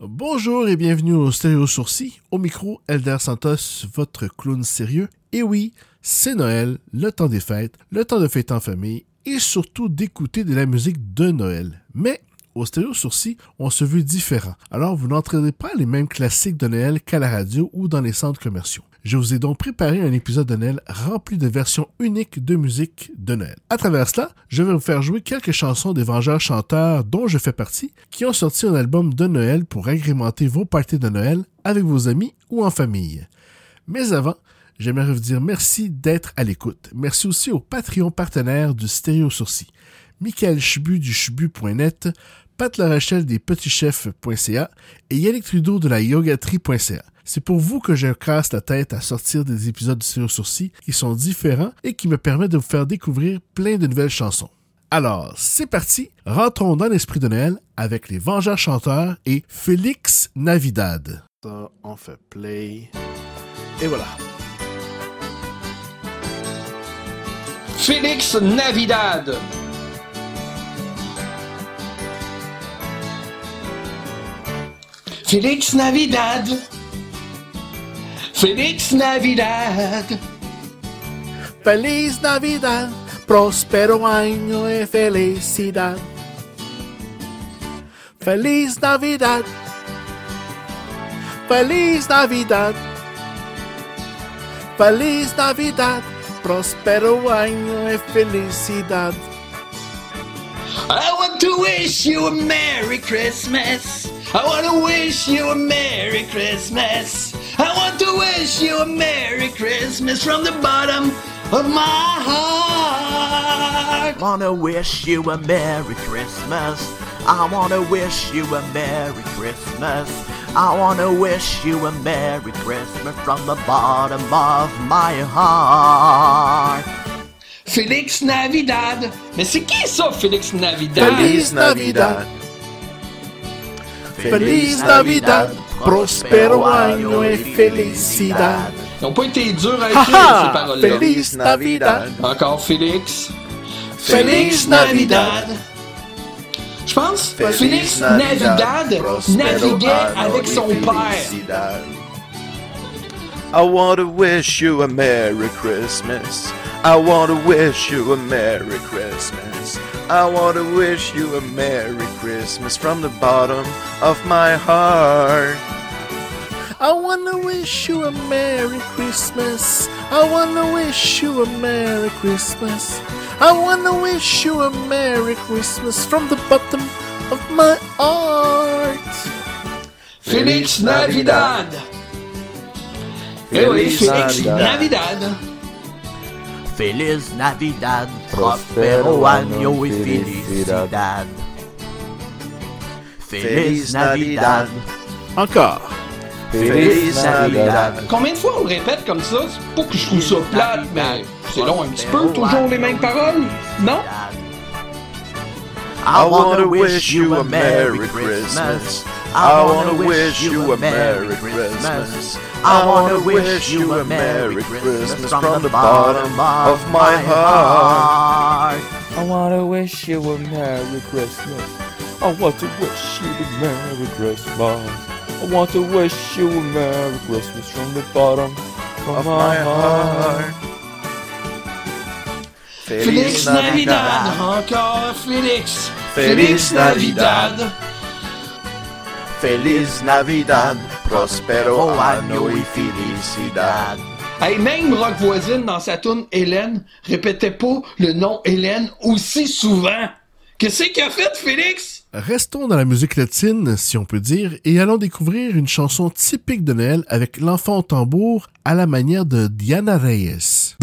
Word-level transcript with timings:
Bonjour 0.00 0.68
et 0.68 0.76
bienvenue 0.76 1.14
au 1.14 1.30
Stéréo 1.30 1.66
Sourcil. 1.66 2.12
Au 2.30 2.38
micro, 2.38 2.80
Elder 2.88 3.16
Santos, 3.20 3.86
votre 3.94 4.26
clown 4.26 4.62
sérieux. 4.64 5.08
Et 5.32 5.42
oui, 5.42 5.72
c'est 6.02 6.34
Noël, 6.34 6.78
le 6.92 7.10
temps 7.10 7.28
des 7.28 7.40
fêtes, 7.40 7.76
le 7.90 8.04
temps 8.04 8.20
de 8.20 8.28
fêter 8.28 8.52
en 8.52 8.60
famille 8.60 9.04
et 9.26 9.38
surtout 9.38 9.88
d'écouter 9.88 10.44
de 10.44 10.54
la 10.54 10.66
musique 10.66 11.14
de 11.14 11.30
Noël. 11.30 11.82
Mais 11.94 12.20
au 12.54 12.66
Stéréo 12.66 12.94
Sourcil, 12.94 13.36
on 13.58 13.70
se 13.70 13.84
veut 13.84 14.02
différent. 14.02 14.54
Alors 14.70 14.96
vous 14.96 15.08
n'entraînez 15.08 15.52
pas 15.52 15.70
les 15.76 15.86
mêmes 15.86 16.08
classiques 16.08 16.56
de 16.56 16.68
Noël 16.68 17.00
qu'à 17.00 17.18
la 17.18 17.30
radio 17.30 17.70
ou 17.72 17.88
dans 17.88 18.00
les 18.00 18.12
centres 18.12 18.40
commerciaux. 18.40 18.84
Je 19.04 19.18
vous 19.18 19.34
ai 19.34 19.38
donc 19.38 19.58
préparé 19.58 20.00
un 20.00 20.12
épisode 20.14 20.48
de 20.48 20.56
Noël 20.56 20.80
rempli 20.88 21.36
de 21.36 21.46
versions 21.46 21.88
uniques 22.00 22.42
de 22.42 22.56
musique 22.56 23.12
de 23.18 23.34
Noël. 23.34 23.56
À 23.68 23.76
travers 23.76 24.08
cela, 24.08 24.30
je 24.48 24.62
vais 24.62 24.72
vous 24.72 24.80
faire 24.80 25.02
jouer 25.02 25.20
quelques 25.20 25.52
chansons 25.52 25.92
des 25.92 26.04
Vengeurs 26.04 26.40
chanteurs 26.40 27.04
dont 27.04 27.28
je 27.28 27.36
fais 27.36 27.52
partie, 27.52 27.92
qui 28.10 28.24
ont 28.24 28.32
sorti 28.32 28.66
un 28.66 28.74
album 28.74 29.12
de 29.12 29.26
Noël 29.26 29.66
pour 29.66 29.88
agrémenter 29.88 30.46
vos 30.46 30.64
parties 30.64 30.98
de 30.98 31.10
Noël 31.10 31.44
avec 31.64 31.84
vos 31.84 32.08
amis 32.08 32.32
ou 32.48 32.64
en 32.64 32.70
famille. 32.70 33.28
Mais 33.86 34.14
avant, 34.14 34.36
j'aimerais 34.78 35.12
vous 35.12 35.20
dire 35.20 35.42
merci 35.42 35.90
d'être 35.90 36.32
à 36.38 36.42
l'écoute. 36.42 36.88
Merci 36.94 37.26
aussi 37.26 37.52
aux 37.52 37.60
Patreon 37.60 38.10
partenaires 38.10 38.74
du 38.74 38.88
Stéréo 38.88 39.28
Sourcil. 39.28 39.68
Michael 40.22 40.58
Chbu 40.58 40.98
du 40.98 41.12
chbu.net, 41.12 42.08
Pat 42.56 42.74
Larachelle 42.78 43.26
des 43.26 43.38
petitschefs.ca 43.38 44.70
et 45.10 45.16
Yannick 45.18 45.44
Trudeau 45.44 45.78
de 45.78 45.88
la 45.88 46.00
yogaterie.ca. 46.00 47.04
C'est 47.26 47.40
pour 47.40 47.58
vous 47.58 47.80
que 47.80 47.94
je 47.94 48.12
casse 48.12 48.52
la 48.52 48.60
tête 48.60 48.92
à 48.92 49.00
sortir 49.00 49.46
des 49.46 49.68
épisodes 49.68 49.98
du 49.98 50.06
Sérieux 50.06 50.28
Sourcil 50.28 50.70
qui 50.84 50.92
sont 50.92 51.14
différents 51.14 51.72
et 51.82 51.94
qui 51.94 52.06
me 52.06 52.18
permettent 52.18 52.50
de 52.50 52.58
vous 52.58 52.62
faire 52.62 52.86
découvrir 52.86 53.40
plein 53.54 53.78
de 53.78 53.86
nouvelles 53.86 54.10
chansons. 54.10 54.50
Alors, 54.90 55.32
c'est 55.38 55.66
parti, 55.66 56.10
rentrons 56.26 56.76
dans 56.76 56.86
l'esprit 56.86 57.20
de 57.20 57.28
Noël 57.28 57.58
avec 57.78 58.10
les 58.10 58.18
Vengeurs 58.18 58.58
chanteurs 58.58 59.16
et 59.24 59.42
Félix 59.48 60.30
Navidad. 60.36 61.24
Ça, 61.42 61.70
on 61.82 61.96
fait 61.96 62.18
play. 62.28 62.90
Et 63.80 63.86
voilà. 63.86 64.06
Félix 67.78 68.34
Navidad. 68.34 69.34
Félix 75.26 75.72
Navidad. 75.72 76.73
Félix 78.34 78.92
Navidad. 78.92 80.04
Feliz 81.62 82.20
Navidad, 82.20 82.90
próspero 83.26 84.06
año 84.06 84.68
y 84.68 84.84
felicidad. 84.86 85.96
Feliz 88.20 88.80
Navidad. 88.82 89.44
Feliz 91.48 92.08
Navidad. 92.08 92.74
Feliz 94.76 95.32
Navidad, 95.36 96.02
próspero 96.42 97.30
año 97.32 97.92
y 97.92 97.98
felicidad. 98.12 99.14
I 100.90 101.12
want 101.18 101.40
to 101.40 101.56
wish 101.60 102.04
you 102.04 102.26
a 102.26 102.30
Merry 102.32 102.98
Christmas. 102.98 104.10
I 104.34 104.44
want 104.44 104.66
to 104.66 104.84
wish 104.84 105.28
you 105.28 105.50
a 105.50 105.54
Merry 105.54 106.24
Christmas. 106.24 107.32
I 107.94 107.96
want 107.96 108.06
to 108.08 108.18
wish 108.18 108.60
you 108.60 108.78
a 108.78 108.86
Merry 108.86 109.48
Christmas 109.50 110.24
from 110.24 110.42
the 110.42 110.50
bottom 110.60 111.10
of 111.52 111.68
my 111.68 112.18
heart. 112.26 114.16
I 114.16 114.18
Wanna 114.18 114.52
wish 114.52 115.06
you 115.06 115.22
a 115.30 115.38
Merry 115.38 115.94
Christmas. 115.94 116.90
I 117.24 117.48
wanna 117.52 117.82
wish 117.82 118.32
you 118.34 118.44
a 118.52 118.62
Merry 118.72 119.22
Christmas. 119.36 120.10
I 120.56 120.76
wanna 120.76 121.12
wish 121.12 121.64
you 121.64 121.86
a 121.86 121.92
Merry 122.02 122.50
Christmas 122.66 123.14
from 123.20 123.46
the 123.46 123.54
bottom 123.64 124.22
of 124.32 124.72
my 124.88 125.14
heart. 125.30 126.84
Félix 127.64 128.22
Navidad. 128.22 129.08
Mais 129.36 129.44
c'est 129.44 129.60
qui 129.60 129.86
ça, 129.86 130.10
Félix 130.10 130.52
Navidad? 130.52 131.14
Feliz 131.14 131.52
Navidad. 131.52 132.26
Feliz 134.16 134.82
Navidad, 134.82 135.50
próspero 135.84 136.66
año 136.66 137.24
y 137.24 137.36
felicidad. 137.36 138.70
Ils 139.00 139.04
n'ont 139.04 139.12
pas 139.12 139.24
été 139.24 139.52
durs 139.52 139.82
à 139.82 139.90
écrire, 139.90 140.04
ces 140.06 140.52
paroles-là. 140.52 140.88
Feliz 140.88 141.36
Navidad. 141.36 142.12
Encore 142.22 142.60
Félix. 142.64 143.30
Feliz 143.98 144.68
Navidad. 144.68 145.46
Je 146.86 146.94
pense 146.94 147.34
que 147.38 147.46
Félix 147.50 148.00
Navidad 148.00 149.02
naviguait 149.28 149.88
avec 150.16 150.46
son 150.46 150.68
père. 150.68 151.82
I 153.56 153.62
want 153.62 153.98
to 153.98 154.06
wish 154.08 154.60
you 154.60 154.82
a 154.82 154.88
Merry 154.88 155.48
Christmas. 155.60 156.52
I 156.82 156.96
want 156.96 157.28
to 157.28 157.36
wish 157.48 157.90
you 157.90 158.12
a 158.12 158.16
Merry 158.16 158.78
Christmas. 158.90 159.78
I 160.10 160.28
want 160.28 160.56
to 160.56 160.64
wish 160.76 161.14
you 161.14 161.36
a 161.36 161.40
Merry 161.40 162.06
Christmas 162.20 162.76
from 162.76 163.00
the 163.00 163.10
bottom 163.20 163.64
of 164.02 164.18
my 164.26 164.56
heart. 164.56 165.56
I 166.84 166.92
wanna 166.92 167.38
wish 167.38 167.88
you 167.88 168.04
a 168.04 168.10
Merry 168.28 168.78
Christmas. 168.92 169.88
I 170.10 170.28
wanna 170.30 170.70
wish 170.74 171.22
you 171.22 171.42
a 171.42 171.46
Merry 171.58 172.10
Christmas. 172.20 173.00
I 173.40 173.52
wanna 173.52 174.02
wish 174.02 174.44
you 174.44 174.60
a 174.60 174.70
Merry 174.86 175.34
Christmas 175.48 176.04
from 176.04 176.28
the 176.28 176.36
bottom 176.50 176.82
of 177.32 177.40
my 177.52 177.78
heart. 177.96 179.00
Feliz 180.20 180.82
Navidad. 180.82 181.72
Oui, 183.50 183.88
Feliz 183.88 184.02
Navidad. 184.02 184.60
Navidad. 184.60 185.36
Feliz 186.76 187.32
Navidad, 187.32 188.08
prospero 188.30 189.26
año 189.26 189.86
y 189.86 189.90
felicidad. 189.90 191.26
Feliz 193.26 193.42
Feliz 193.42 193.94
Navidad, 193.94 194.68
Encore. 195.34 196.03
Feliz 196.54 197.22
Navidad. 197.24 198.04
Combien 198.08 198.32
de 198.32 198.38
fois 198.38 198.52
on 198.58 198.62
le 198.62 198.68
répète 198.68 199.04
comme 199.04 199.20
ça? 199.20 199.38
C'est 199.48 199.74
pas 199.74 199.88
que 199.88 199.96
je 199.96 200.06
trouve 200.06 200.22
ça 200.22 200.36
plate, 200.52 200.86
mais 200.94 201.24
c'est 201.52 201.60
long 201.60 201.82
un 201.82 201.88
petit 201.88 202.06
peu, 202.06 202.28
toujours 202.32 202.68
les 202.70 202.78
mêmes 202.78 202.98
paroles, 202.98 203.42
non? 203.82 203.98
I 206.06 206.22
wanna 206.28 206.66
wish 206.66 207.12
you 207.12 207.34
a 207.34 207.42
Merry 207.44 208.06
Christmas. 208.08 209.04
I 209.34 209.64
wanna 209.64 209.94
wish 209.94 210.42
you 210.42 210.72
a 210.72 210.76
Merry 210.76 211.34
Christmas. 211.36 212.38
I 212.62 212.84
wanna 212.86 213.18
wish 213.18 213.72
you 213.72 213.92
a 213.94 214.04
Merry 214.04 214.62
Christmas 214.62 215.30
from 215.30 215.62
the 215.62 215.70
bottom 215.70 216.38
of 216.38 216.78
my 216.92 217.16
heart. 217.26 218.80
I 219.16 219.24
wanna 219.24 219.64
wish 219.64 220.06
you 220.08 220.20
a 220.20 220.38
Merry 220.38 221.00
Christmas. 221.10 221.84
I 222.22 222.32
want 222.32 222.58
to 222.58 222.66
wish 222.80 223.20
you 223.20 223.28
a 223.28 223.60
Merry 223.60 224.06
Christmas. 224.16 225.13
I 225.44 225.46
want 225.46 225.70
to 225.72 225.82
wish 225.82 226.38
you 226.38 226.48
a 226.48 226.60
Merry 226.72 227.18
Christmas 227.26 227.68
from 227.70 227.92
the 227.92 228.02
bottom 228.14 228.50
of, 229.06 229.26
my, 229.26 229.36
my 229.36 229.56
heart. 229.56 230.40
heart. 230.40 230.54
Félix 232.86 233.44
Navidad, 233.44 234.40
encore 234.40 235.14
Félix. 235.14 235.90
Feliz 236.14 236.72
Navidad. 236.72 237.70
Feliz 239.40 240.02
Navidad. 240.02 240.78
Prospero 241.10 241.90
año 241.90 242.48
y 242.48 242.64
felicidad. 242.64 243.98
Hey, 244.40 244.56
même 244.56 244.94
Rock 244.94 245.16
Voisine, 245.18 245.66
dans 245.66 245.80
sa 245.80 245.98
tune 245.98 246.24
Hélène, 246.32 246.86
répétait 247.02 247.50
pas 247.50 247.82
le 247.98 248.14
nom 248.14 248.40
Hélène 248.46 248.90
aussi 249.02 249.46
souvent. 249.46 250.08
Qu'est-ce 250.56 250.84
qu'il 250.84 251.02
a 251.02 251.10
fait, 251.10 251.36
Félix? 251.36 251.93
Restons 252.16 252.68
dans 252.68 252.76
la 252.76 252.84
musique 252.84 253.16
latine, 253.16 253.76
si 253.76 253.98
on 253.98 254.04
peut 254.04 254.20
dire, 254.20 254.52
et 254.64 254.78
allons 254.78 254.98
découvrir 254.98 255.56
une 255.56 255.66
chanson 255.66 256.10
typique 256.10 256.62
de 256.62 256.72
Noël 256.72 257.02
avec 257.08 257.40
l'enfant 257.40 257.78
au 257.78 257.82
tambour 257.82 258.50
à 258.64 258.76
la 258.76 258.86
manière 258.86 259.26
de 259.26 259.48
Diana 259.48 259.98
Reyes. 259.98 260.76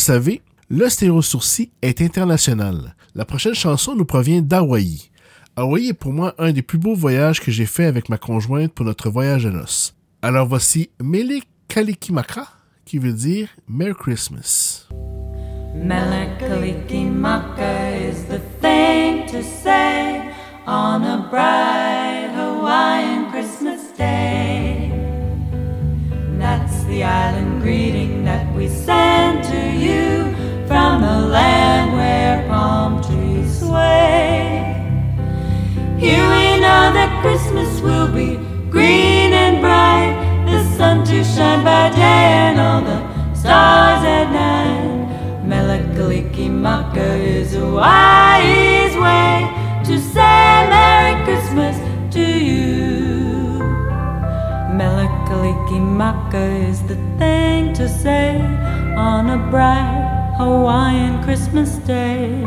Savez, 0.00 0.40
le 0.68 0.88
stéréo 0.88 1.22
sourcil 1.22 1.70
est 1.82 2.00
international. 2.00 2.96
La 3.14 3.24
prochaine 3.24 3.54
chanson 3.54 3.94
nous 3.94 4.04
provient 4.04 4.40
d'Hawaï. 4.40 5.10
Hawaï 5.56 5.88
est 5.88 5.94
pour 5.94 6.12
moi 6.12 6.34
un 6.38 6.52
des 6.52 6.62
plus 6.62 6.78
beaux 6.78 6.94
voyages 6.94 7.40
que 7.40 7.50
j'ai 7.50 7.66
fait 7.66 7.84
avec 7.84 8.08
ma 8.08 8.16
conjointe 8.16 8.72
pour 8.72 8.86
notre 8.86 9.10
voyage 9.10 9.46
à 9.46 9.50
noces. 9.50 9.94
Alors 10.22 10.48
voici 10.48 10.90
Mele 11.02 11.42
Kalikimaka, 11.68 12.46
qui 12.84 12.98
veut 12.98 13.12
dire 13.12 13.48
Merry 13.68 13.94
Christmas. 13.94 14.86
Melakalikimaka 15.76 18.08
is 18.08 18.24
the 18.24 18.40
thing 18.60 19.26
to 19.26 19.42
say 19.42 20.32
on 20.66 21.04
a 21.04 21.28
bright 21.30 22.30
Hawaiian 22.34 23.30
Christmas 23.30 23.92
day. 23.98 24.90
That's 26.38 26.84
the 26.84 27.04
island 27.04 27.60
greeting 27.60 27.99
sun 41.40 41.58
to 41.58 41.64
by 41.64 41.88
day 41.96 42.26
and 42.48 42.60
all 42.60 42.82
the 42.90 42.98
stars 43.34 44.02
at 44.18 44.28
night. 44.30 45.46
Mele 45.50 45.78
Kalikimaka 45.96 47.08
is 47.40 47.54
a 47.54 47.66
wise 47.80 48.96
way 49.04 49.32
to 49.88 49.94
say 50.12 50.46
Merry 50.74 51.14
Christmas 51.26 51.76
to 52.16 52.24
you. 52.48 52.68
Mele 54.78 55.06
Kalikimaka 55.28 56.44
is 56.70 56.78
the 56.92 56.98
thing 57.18 57.72
to 57.80 57.88
say 57.88 58.28
on 59.10 59.30
a 59.30 59.38
bright 59.50 60.34
Hawaiian 60.36 61.22
Christmas 61.24 61.70
day. 61.94 62.42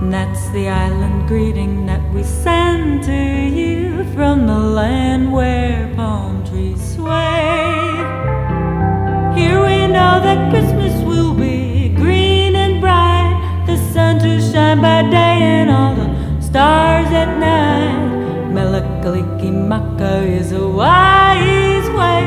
And 0.00 0.12
that's 0.12 0.44
the 0.50 0.68
island 0.68 1.26
greeting 1.26 1.86
that 1.86 2.02
we 2.12 2.22
send 2.22 3.02
to 3.10 3.22
you 3.58 4.04
from 4.14 4.46
the 4.46 4.60
land 4.80 5.32
where 5.32 5.92
palm 5.96 6.43
sway. 7.04 7.84
Here 9.38 9.60
we 9.68 9.78
know 9.96 10.14
that 10.26 10.38
Christmas 10.50 10.94
will 11.08 11.34
be 11.34 11.90
green 11.90 12.56
and 12.56 12.80
bright, 12.80 13.36
the 13.66 13.76
sun 13.92 14.18
to 14.20 14.32
shine 14.40 14.80
by 14.80 15.02
day 15.02 15.38
and 15.58 15.70
all 15.70 15.94
the 16.00 16.08
stars 16.48 17.10
at 17.22 17.30
night. 17.38 18.52
Mele 18.54 18.80
Kalikimaka 19.02 20.12
is 20.40 20.52
a 20.52 20.66
wise 20.80 21.88
way 21.98 22.22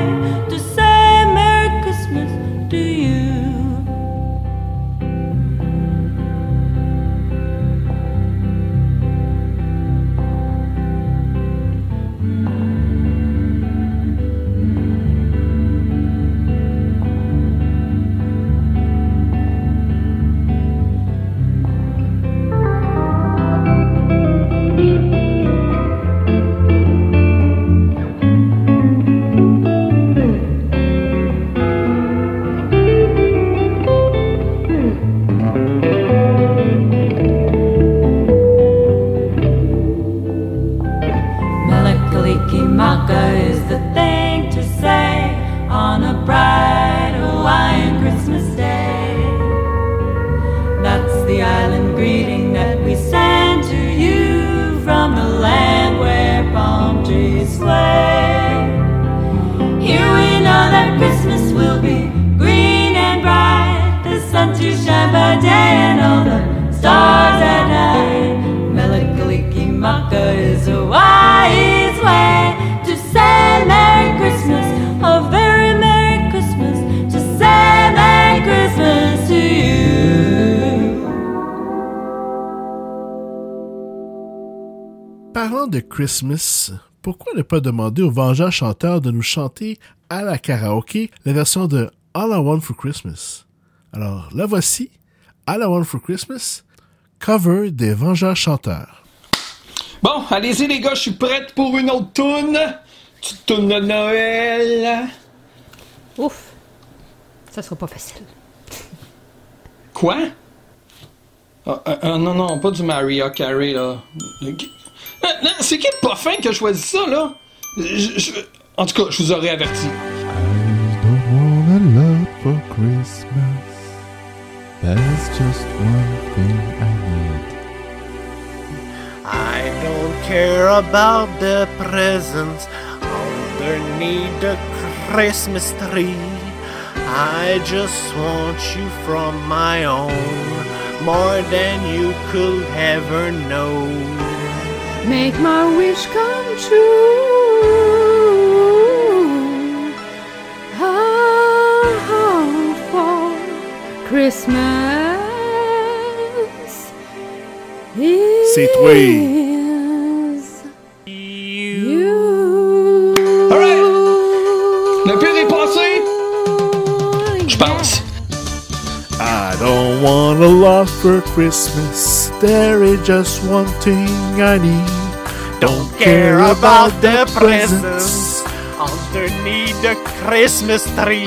Christmas, 85.97 86.73
pourquoi 87.01 87.33
ne 87.35 87.41
pas 87.41 87.59
demander 87.59 88.03
au 88.03 88.11
Vengeur 88.11 88.51
chanteur 88.51 89.01
de 89.01 89.09
nous 89.09 89.23
chanter 89.23 89.79
à 90.11 90.21
la 90.21 90.37
karaoké 90.37 91.09
la 91.25 91.33
version 91.33 91.65
de 91.65 91.89
All 92.13 92.29
I 92.29 92.37
Want 92.37 92.61
for 92.61 92.77
Christmas? 92.77 93.45
Alors, 93.91 94.29
la 94.35 94.45
voici, 94.45 94.91
All 95.47 95.61
I 95.63 95.65
Want 95.65 95.85
for 95.85 95.99
Christmas, 95.99 96.61
cover 97.17 97.71
des 97.71 97.95
Vengeurs 97.95 98.35
chanteurs. 98.35 99.03
Bon, 100.03 100.23
allez-y 100.29 100.67
les 100.67 100.79
gars, 100.81 100.93
je 100.93 101.01
suis 101.01 101.13
prête 101.13 101.55
pour 101.55 101.75
une 101.75 101.89
autre 101.89 102.13
toune. 102.13 102.59
Petite 103.19 103.45
toune 103.47 103.67
de 103.67 103.79
Noël. 103.79 105.07
Ouf, 106.15 106.53
ça 107.49 107.63
sera 107.63 107.75
pas 107.75 107.87
facile. 107.87 108.21
Quoi? 109.95 110.27
Ah, 111.67 111.81
ah, 112.01 112.17
non, 112.17 112.33
non, 112.33 112.59
pas 112.59 112.71
du 112.71 112.81
Maria 112.83 113.29
Carey, 113.29 113.73
là. 113.73 113.97
Non, 114.41 115.49
C'est 115.59 115.77
qui 115.77 115.87
le 115.87 116.07
pas 116.07 116.15
fin 116.15 116.35
qui 116.41 116.47
a 116.47 116.51
choisi 116.53 116.81
ça, 116.81 117.05
là? 117.07 117.33
Je- 117.77 118.17
je- 118.17 118.31
En 118.77 118.85
tout 118.85 118.93
cas, 119.03 119.09
je 119.11 119.23
vous 119.23 119.31
aurais 119.31 119.49
averti. 119.49 119.87
don't 121.03 121.23
want 121.33 121.67
a 121.75 121.79
lot 121.99 122.27
for 122.43 122.55
Christmas. 122.75 123.65
There's 124.81 125.29
just 125.37 125.65
one 125.79 126.13
thing 126.35 126.57
I 126.79 126.93
need. 127.09 127.43
I 129.25 129.71
don't 129.83 130.15
care 130.27 130.69
about 130.69 131.27
the 131.39 131.67
presents 131.79 132.67
underneath 133.01 134.39
the 134.39 134.55
Christmas 135.11 135.73
tree. 135.91 136.15
I 137.09 137.59
just 137.65 138.15
want 138.15 138.59
you 138.75 138.87
from 139.05 139.33
my 139.49 139.85
own, 139.85 140.13
more 141.03 141.41
than 141.49 141.87
you 141.93 142.13
could 142.31 142.63
ever 142.75 143.31
know. 143.31 143.85
Make 145.07 145.39
my 145.39 145.65
wish 145.77 146.05
come 146.07 146.57
true. 146.57 147.37
I 150.79 150.81
for 152.91 153.31
Christmas. 154.07 155.17
C'est 158.53 158.69
toi. 158.73 158.93
is 158.93 160.63
You. 161.05 163.13
Alright. 163.51 163.83
Le 165.05 165.17
pire 165.19 165.37
est 165.37 165.47
passé, 165.47 166.01
je 167.47 167.57
pense. 167.57 168.01
I 169.97 169.99
don't 169.99 170.13
want 170.13 170.43
a 170.43 170.47
lot 170.47 170.87
for 170.87 171.21
Christmas. 171.21 172.27
There 172.39 172.83
is 172.83 173.01
just 173.05 173.43
one 173.49 173.65
thing 173.81 174.07
I 174.39 174.59
need. 174.59 175.59
Don't 175.59 175.91
care 175.97 176.37
about 176.37 176.91
the 177.01 177.25
presents 177.35 178.45
underneath 178.77 179.81
the 179.81 179.95
Christmas 180.21 180.83
tree. 181.01 181.25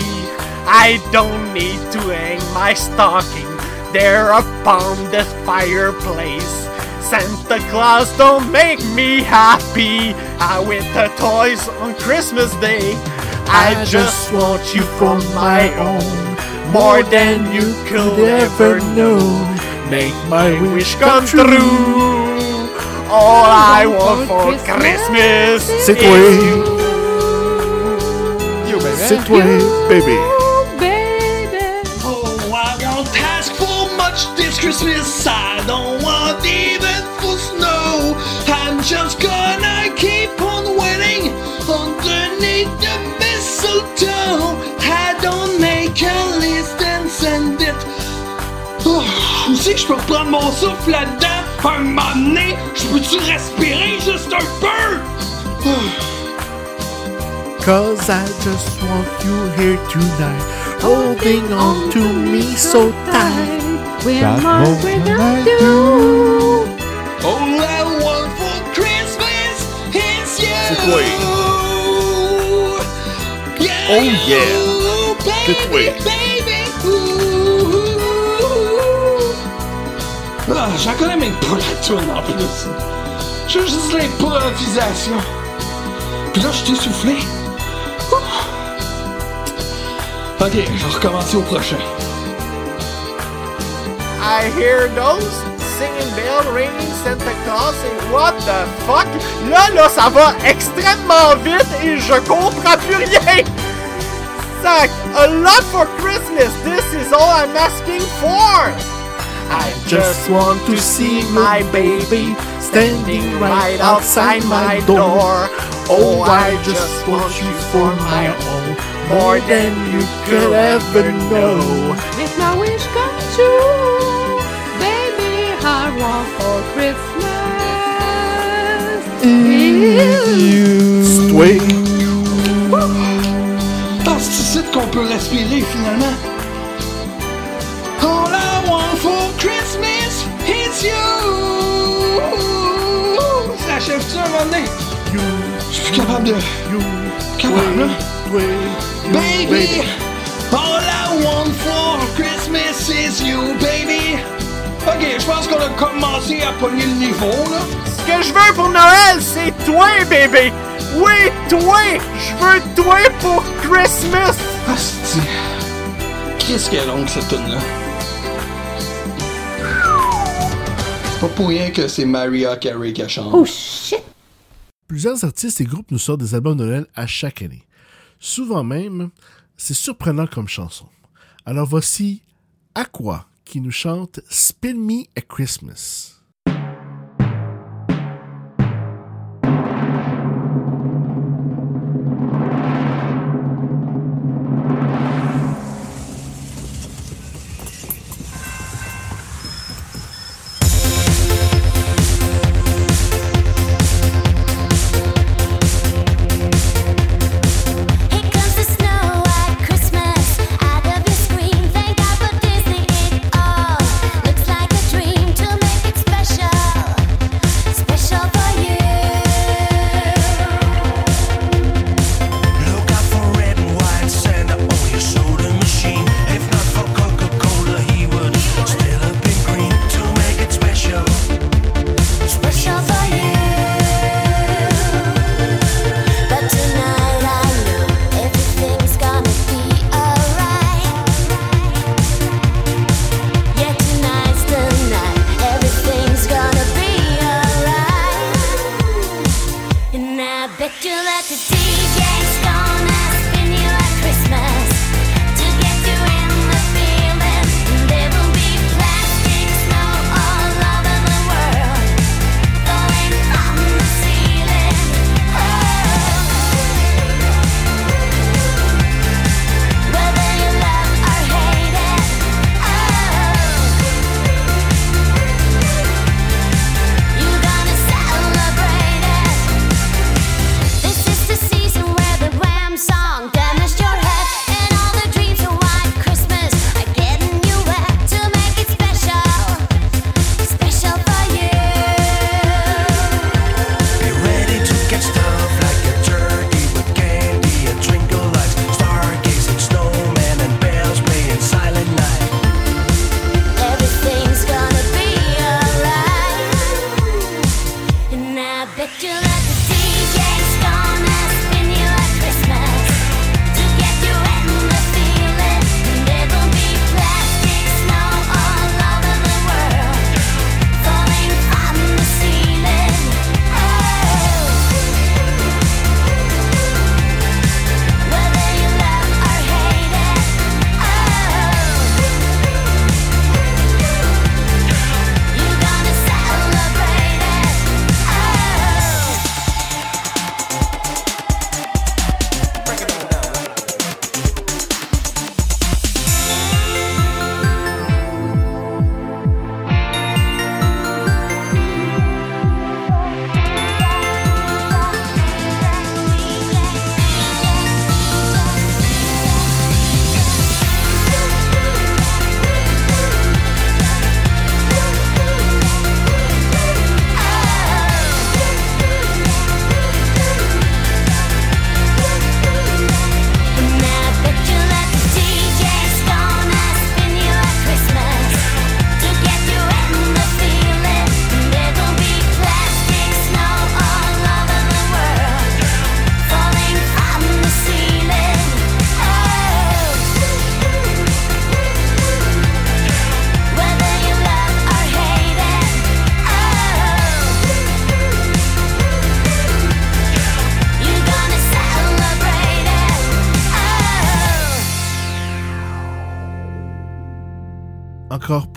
I 0.70 1.02
don't 1.10 1.52
need 1.52 1.80
to 1.92 1.98
hang 2.14 2.38
my 2.54 2.74
stocking 2.74 3.50
there 3.92 4.30
upon 4.30 4.96
the 5.10 5.24
fireplace. 5.44 6.68
Santa 7.00 7.58
Claus 7.70 8.16
don't 8.16 8.52
make 8.52 8.78
me 8.94 9.20
happy. 9.20 10.14
I 10.38 10.60
with 10.60 10.86
the 10.94 11.08
toys 11.18 11.68
on 11.82 11.94
Christmas 11.96 12.54
Day. 12.60 12.94
I 13.50 13.84
just 13.84 14.32
want 14.32 14.62
you 14.76 14.82
for 14.94 15.18
my 15.34 15.74
own, 15.74 16.29
more 16.72 17.02
than 17.02 17.52
you 17.52 17.74
could 17.86 18.18
ever 18.18 18.78
know. 18.94 19.18
Make 19.90 20.14
my 20.28 20.50
wish 20.74 20.94
come 20.96 21.26
true. 21.26 21.44
All 23.10 23.44
I 23.44 23.86
want 23.86 24.28
for 24.28 24.56
Christmas 24.78 25.64
C'est 25.84 25.96
is 25.96 26.02
toi. 26.04 26.18
you. 26.46 26.80
C'est 28.96 29.24
toi, 29.24 29.42
baby. 29.88 30.16
Oh, 30.16 30.64
baby. 30.78 31.58
Oh, 32.04 32.76
don't 32.78 33.08
ask 33.20 33.52
for 33.54 33.90
much 33.96 34.32
this 34.36 34.58
Christmas. 34.60 35.26
I 35.26 35.62
don't 35.66 36.00
want 36.02 36.44
even 36.46 36.69
où 49.70 49.74
que 49.74 49.78
je 49.80 49.86
peux 49.86 49.94
reprendre 49.94 50.30
mon 50.30 50.50
souffle 50.52 50.90
là-dedans? 50.90 51.28
Un 51.64 51.78
moment 51.80 52.02
donné, 52.14 52.56
je 52.74 52.86
peux-tu 52.86 53.18
respirer 53.18 53.98
juste 54.04 54.32
un 54.32 54.44
peu? 54.60 54.98
Cause 57.64 58.08
I 58.08 58.24
just 58.42 58.82
want 58.82 59.06
you 59.22 59.36
here 59.56 59.78
tonight, 59.90 60.42
holding 60.80 61.52
on 61.52 61.90
to 61.90 62.00
me 62.00 62.56
so 62.56 62.90
tight. 63.12 63.60
We're 64.04 64.20
That 64.22 64.42
more 64.42 64.60
moment 64.60 64.82
without 64.82 65.20
I 65.20 65.58
you. 65.60 66.66
All 67.22 67.60
I 67.60 67.82
want 68.02 68.32
for 68.38 68.58
Christmas 68.72 69.60
is 69.94 70.40
you. 70.40 70.48
C'est 70.68 70.80
toi. 70.86 71.02
Yeah, 73.60 73.90
Oh, 73.90 74.02
yeah. 74.26 74.38
you, 74.48 75.16
C'est 75.44 75.70
baby, 75.70 75.90
toi. 76.00 76.29
Ah, 80.52 80.68
j'en 80.78 80.92
connais 80.94 81.16
même 81.16 81.34
pas 81.34 81.56
la 81.56 81.80
tune 81.82 82.10
en 82.10 82.22
plus. 82.22 82.68
J'ai 83.48 83.60
juste 83.60 83.92
l'improvisation. 83.92 85.16
Puis 86.32 86.42
là, 86.42 86.50
je 86.52 86.64
t'ai 86.64 86.74
soufflé. 86.74 87.16
Ok, 90.40 90.52
je 90.52 90.86
vais 90.86 90.94
recommencer 90.94 91.36
au 91.36 91.42
prochain. 91.42 91.76
I 94.22 94.50
hear 94.56 94.88
those 94.94 95.44
singing 95.78 96.14
bell 96.14 96.42
ringing 96.52 96.90
Santa 97.04 97.32
Claus 97.44 97.74
et 97.84 98.12
what 98.12 98.32
the 98.40 98.66
fuck? 98.86 99.06
Là, 99.50 99.70
là, 99.74 99.88
ça 99.88 100.08
va 100.10 100.34
extrêmement 100.44 101.36
vite 101.42 101.66
et 101.82 101.98
je 101.98 102.14
comprends 102.28 102.76
plus 102.86 102.96
rien! 102.96 103.44
Zach, 104.62 104.90
a 105.16 105.26
lot 105.26 105.62
for 105.72 105.86
Christmas, 105.98 106.52
this 106.64 106.84
is 106.92 107.12
all 107.12 107.30
I'm 107.30 107.56
asking 107.56 108.02
for! 108.20 108.99
I 109.50 109.74
Just 109.86 110.30
want 110.30 110.64
to 110.66 110.78
see 110.78 111.22
my 111.32 111.62
baby 111.72 112.36
standing 112.60 113.40
right 113.40 113.80
outside 113.80 114.44
my 114.44 114.78
door. 114.86 115.48
Oh, 115.90 116.22
I 116.22 116.54
just 116.62 117.08
want 117.08 117.34
you 117.42 117.52
for 117.72 117.90
my 118.06 118.30
own, 118.30 118.76
more 119.10 119.40
than 119.50 119.74
you 119.92 120.06
could 120.24 120.52
ever 120.52 121.10
know. 121.30 121.58
If 122.22 122.38
my 122.38 122.56
wish 122.60 122.86
comes 122.94 123.34
true, 123.34 124.38
baby, 124.78 125.50
I 125.66 125.90
want 125.98 126.28
for 126.38 126.62
Christmas 126.74 127.30
is 129.24 130.38
you. 130.40 131.02
Sway. 131.28 131.58
Ah, 134.06 134.16
c'est 134.20 134.58
ici 134.58 134.62
qu'on 134.72 134.86
peut 134.86 135.06
respirer 135.06 135.62
finalement. 135.62 136.29
Suis 145.80 145.92
plus 145.92 146.00
capable 146.00 146.24
de. 146.24 146.34
Capable, 147.38 147.80
là. 147.80 147.86
Baby, 149.12 149.82
all 150.52 150.80
I 150.80 151.24
want 151.24 151.52
for 151.56 151.98
Christmas 152.14 152.88
is 152.88 153.22
you, 153.22 153.54
baby. 153.60 154.18
Ok, 154.86 155.04
je 155.18 155.26
pense 155.26 155.46
qu'on 155.48 155.58
a 155.58 155.68
commencé 155.70 156.42
à 156.42 156.52
pogner 156.60 156.84
le 156.84 157.06
niveau, 157.06 157.26
là. 157.50 157.60
Ce 157.84 158.02
que 158.06 158.22
je 158.22 158.32
veux 158.32 158.54
pour 158.54 158.68
Noël, 158.68 159.20
c'est 159.20 159.52
toi, 159.64 159.88
bébé! 160.08 160.52
Oui, 160.96 161.30
toi! 161.48 161.80
Je 162.18 162.34
veux 162.44 162.60
toi 162.74 162.96
pour 163.20 163.42
Christmas! 163.62 164.36
Asti. 164.72 165.20
Qu'est-ce 166.38 166.70
qu'elle 166.70 166.80
est 166.80 166.86
longue, 166.86 167.08
cette 167.08 167.28
tune 167.28 167.48
là 167.48 167.58
C'est 171.12 171.20
pas 171.20 171.28
pour 171.28 171.48
rien 171.48 171.70
que 171.70 171.86
c'est 171.86 172.04
Mariah 172.04 172.56
Carey 172.56 172.92
qui 172.92 173.08
chante. 173.08 173.30
Oh 173.32 173.44
shit! 173.44 174.09
Plusieurs 174.90 175.22
artistes 175.22 175.60
et 175.60 175.64
groupes 175.66 175.92
nous 175.92 176.00
sortent 176.00 176.18
des 176.18 176.34
albums 176.34 176.56
de 176.56 176.64
Noël 176.64 176.86
à 176.96 177.06
chaque 177.06 177.42
année. 177.42 177.62
Souvent 178.18 178.64
même, 178.64 179.10
c'est 179.56 179.72
surprenant 179.72 180.26
comme 180.26 180.48
chanson. 180.48 180.88
Alors 181.46 181.68
voici 181.68 182.24
Aqua 182.74 183.28
qui 183.44 183.60
nous 183.60 183.70
chante 183.70 184.18
Spin 184.28 184.74
Me 184.74 185.04
a 185.16 185.20
Christmas. 185.20 186.19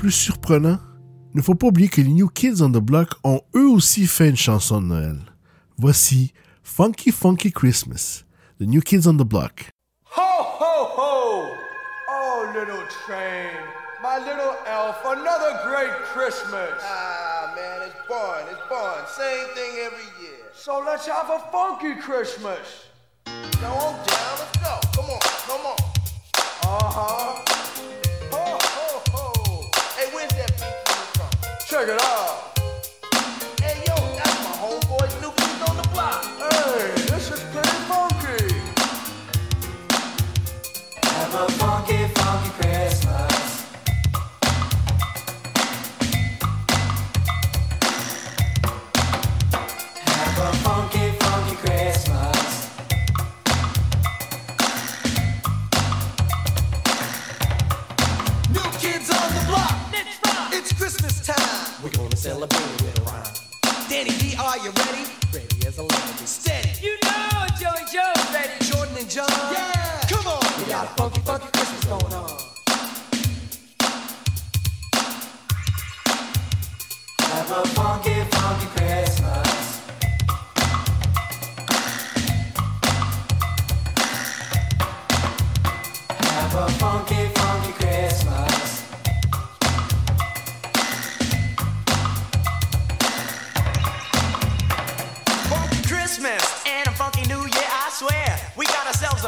Plus 0.03 0.11
surprenant, 0.11 0.79
ne 1.33 1.41
faut 1.41 1.55
pas 1.55 1.67
oublier 1.67 1.87
que 1.87 2.01
les 2.01 2.09
New 2.09 2.27
Kids 2.27 2.61
on 2.61 2.69
the 2.69 2.83
Block 2.83 3.11
ont 3.23 3.39
eux 3.55 3.69
aussi 3.69 4.05
fait 4.05 4.27
une 4.27 4.35
chanson 4.35 4.81
de 4.81 4.87
Noël. 4.87 5.17
Voici 5.77 6.33
Funky 6.61 7.09
Funky 7.09 7.53
Christmas, 7.53 8.25
The 8.59 8.63
New 8.63 8.81
Kids 8.81 9.07
on 9.07 9.13
the 9.13 9.23
Block. 9.23 9.69
Ho, 10.17 10.43
ho, 10.43 10.89
ho! 10.97 11.47
Oh, 12.11 12.51
little 12.53 12.83
train, 13.05 13.55
my 14.01 14.17
little 14.19 14.53
elf, 14.67 14.97
another 15.05 15.57
great 15.69 15.95
Christmas. 16.11 16.73
Ah, 16.81 17.53
man, 17.55 17.87
it's 17.87 17.95
fun. 18.05 18.43
It's 18.51 18.59
fun. 18.67 19.07
Same 19.07 19.55
thing 19.55 19.85
every 19.85 20.03
year. 20.21 20.51
So 20.53 20.83
let's 20.85 21.07
have 21.07 21.29
a 21.29 21.39
funky 21.49 21.95
Christmas. 21.95 22.89
Now 23.61 23.71
I'm 23.71 23.95
down. 24.05 24.37
Let's 24.37 24.57
go. 24.57 25.01
Come 25.01 25.11
on. 25.11 25.19
Come 25.47 25.65
on. 25.65 25.77
Uh-huh. 26.65 27.52
It 31.83 31.89
out. 31.89 32.42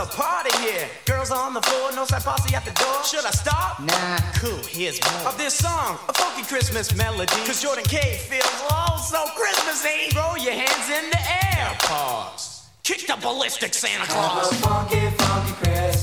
A 0.05 0.15
party 0.15 0.55
here. 0.59 0.87
Girls 1.05 1.31
on 1.31 1.53
the 1.53 1.61
floor, 1.61 1.91
no 1.95 2.05
side 2.05 2.23
posse 2.23 2.53
at 2.55 2.63
the 2.65 2.71
door. 2.71 3.03
Should 3.03 3.25
I 3.25 3.31
stop? 3.31 3.79
Nah. 3.79 4.17
Cool, 4.39 4.61
here's 4.67 4.99
more 5.01 5.29
of 5.29 5.37
this 5.37 5.53
song, 5.53 5.97
a 6.09 6.13
funky 6.13 6.43
Christmas 6.43 6.95
melody. 6.95 7.33
Cause 7.45 7.61
Jordan 7.61 7.85
K 7.85 8.17
feels 8.29 8.45
oh 8.71 8.97
so 9.11 9.25
Christmassy. 9.35 10.11
Throw 10.11 10.35
your 10.35 10.53
hands 10.53 10.87
in 10.89 11.09
the 11.09 11.21
air. 11.57 11.75
Pause. 11.79 12.67
Kick 12.83 13.07
the 13.07 13.17
ballistic 13.21 13.73
Santa 13.73 14.05
Have 14.05 14.09
a 14.09 14.13
Claus. 14.13 14.53
funky, 14.61 15.09
funky 15.17 15.53
Christmas. 15.63 15.94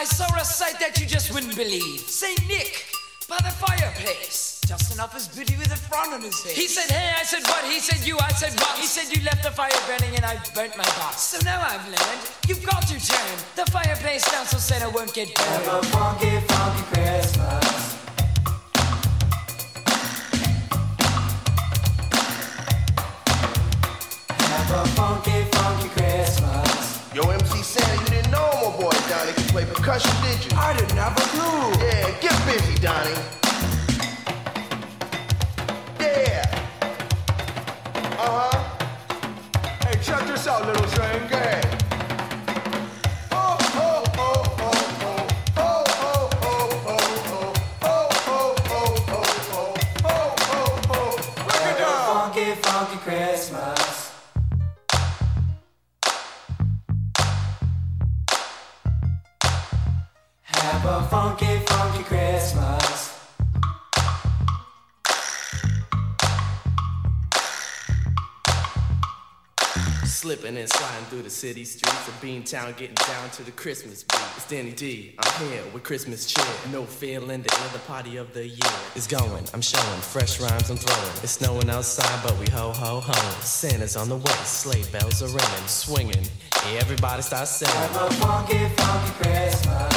I 0.00 0.04
saw 0.04 0.24
a 0.34 0.42
sight 0.46 0.80
that 0.80 0.98
you 0.98 1.06
just 1.06 1.30
wouldn't 1.30 1.54
believe. 1.56 2.00
Saint 2.00 2.40
Nick 2.48 2.86
by 3.28 3.36
the 3.44 3.52
fireplace. 3.52 4.62
Dusting 4.66 4.98
off 4.98 5.12
his 5.12 5.28
booty 5.28 5.58
with 5.58 5.70
a 5.70 5.76
frown 5.76 6.14
on 6.14 6.22
his 6.22 6.40
face. 6.40 6.56
He 6.56 6.68
said, 6.68 6.90
Hey, 6.90 7.12
I 7.20 7.22
said, 7.22 7.42
What? 7.44 7.64
He 7.64 7.80
said, 7.80 8.08
You, 8.08 8.16
I 8.18 8.32
said, 8.32 8.58
What? 8.60 8.78
He 8.78 8.86
said, 8.86 9.14
You 9.14 9.22
left 9.26 9.42
the 9.42 9.50
fire 9.50 9.68
burning 9.86 10.16
and 10.16 10.24
I 10.24 10.40
burnt 10.54 10.74
my 10.78 10.88
box. 10.96 11.20
So 11.20 11.44
now 11.44 11.60
I've 11.60 11.84
learned 11.84 12.22
you've 12.48 12.64
got 12.64 12.80
to 12.88 12.96
turn 12.96 13.36
the 13.56 13.70
fireplace 13.70 14.24
down 14.32 14.46
so 14.46 14.56
Santa 14.56 14.88
won't 14.88 15.12
get 15.12 15.36
Have 15.36 15.66
burned. 15.66 15.84
a 15.84 15.88
funky, 15.88 16.40
funky 16.48 16.82
Christmas. 16.94 17.98
Have 24.28 24.70
a 24.70 24.88
funky, 24.90 25.44
funky 25.52 25.88
Christmas. 25.90 27.14
Yo, 27.14 27.22
MC 27.28 27.62
Santa, 27.62 28.14
you 28.16 28.19
percussion, 29.80 30.12
did 30.22 30.44
you? 30.44 30.58
I 30.58 30.76
didn't 30.76 30.96
have 30.96 31.16
a 31.16 31.20
clue. 31.32 31.86
Yeah, 31.86 32.12
city 71.40 71.64
streets 71.64 72.06
of 72.06 72.12
Beantown, 72.20 72.76
getting 72.76 72.94
down 72.96 73.30
to 73.30 73.42
the 73.42 73.50
Christmas 73.52 74.02
beat. 74.02 74.20
It's 74.36 74.46
Danny 74.46 74.72
D. 74.72 75.14
I'm 75.18 75.48
here 75.48 75.62
with 75.72 75.82
Christmas 75.82 76.26
cheer. 76.26 76.44
No 76.70 76.84
feeling 76.84 77.40
the 77.40 77.48
the 77.72 77.78
party 77.86 78.18
of 78.18 78.34
the 78.34 78.46
year. 78.46 78.76
is 78.94 79.06
going, 79.06 79.44
I'm 79.54 79.62
showing 79.62 80.00
fresh 80.02 80.38
rhymes 80.38 80.68
I'm 80.68 80.76
throwing. 80.76 81.16
It's 81.22 81.32
snowing 81.32 81.70
outside, 81.70 82.22
but 82.22 82.38
we 82.38 82.46
ho 82.50 82.72
ho 82.72 83.00
ho. 83.00 83.40
Santa's 83.40 83.96
on 83.96 84.10
the 84.10 84.16
way, 84.16 84.38
sleigh 84.44 84.84
bells 84.92 85.22
are 85.22 85.28
ringing, 85.28 85.66
swinging. 85.66 86.26
Everybody 86.76 87.22
starts 87.22 87.52
singing. 87.52 87.74
Have 87.74 87.96
a 87.96 88.10
funky, 88.16 88.68
funky 88.76 89.12
Christmas. 89.22 89.89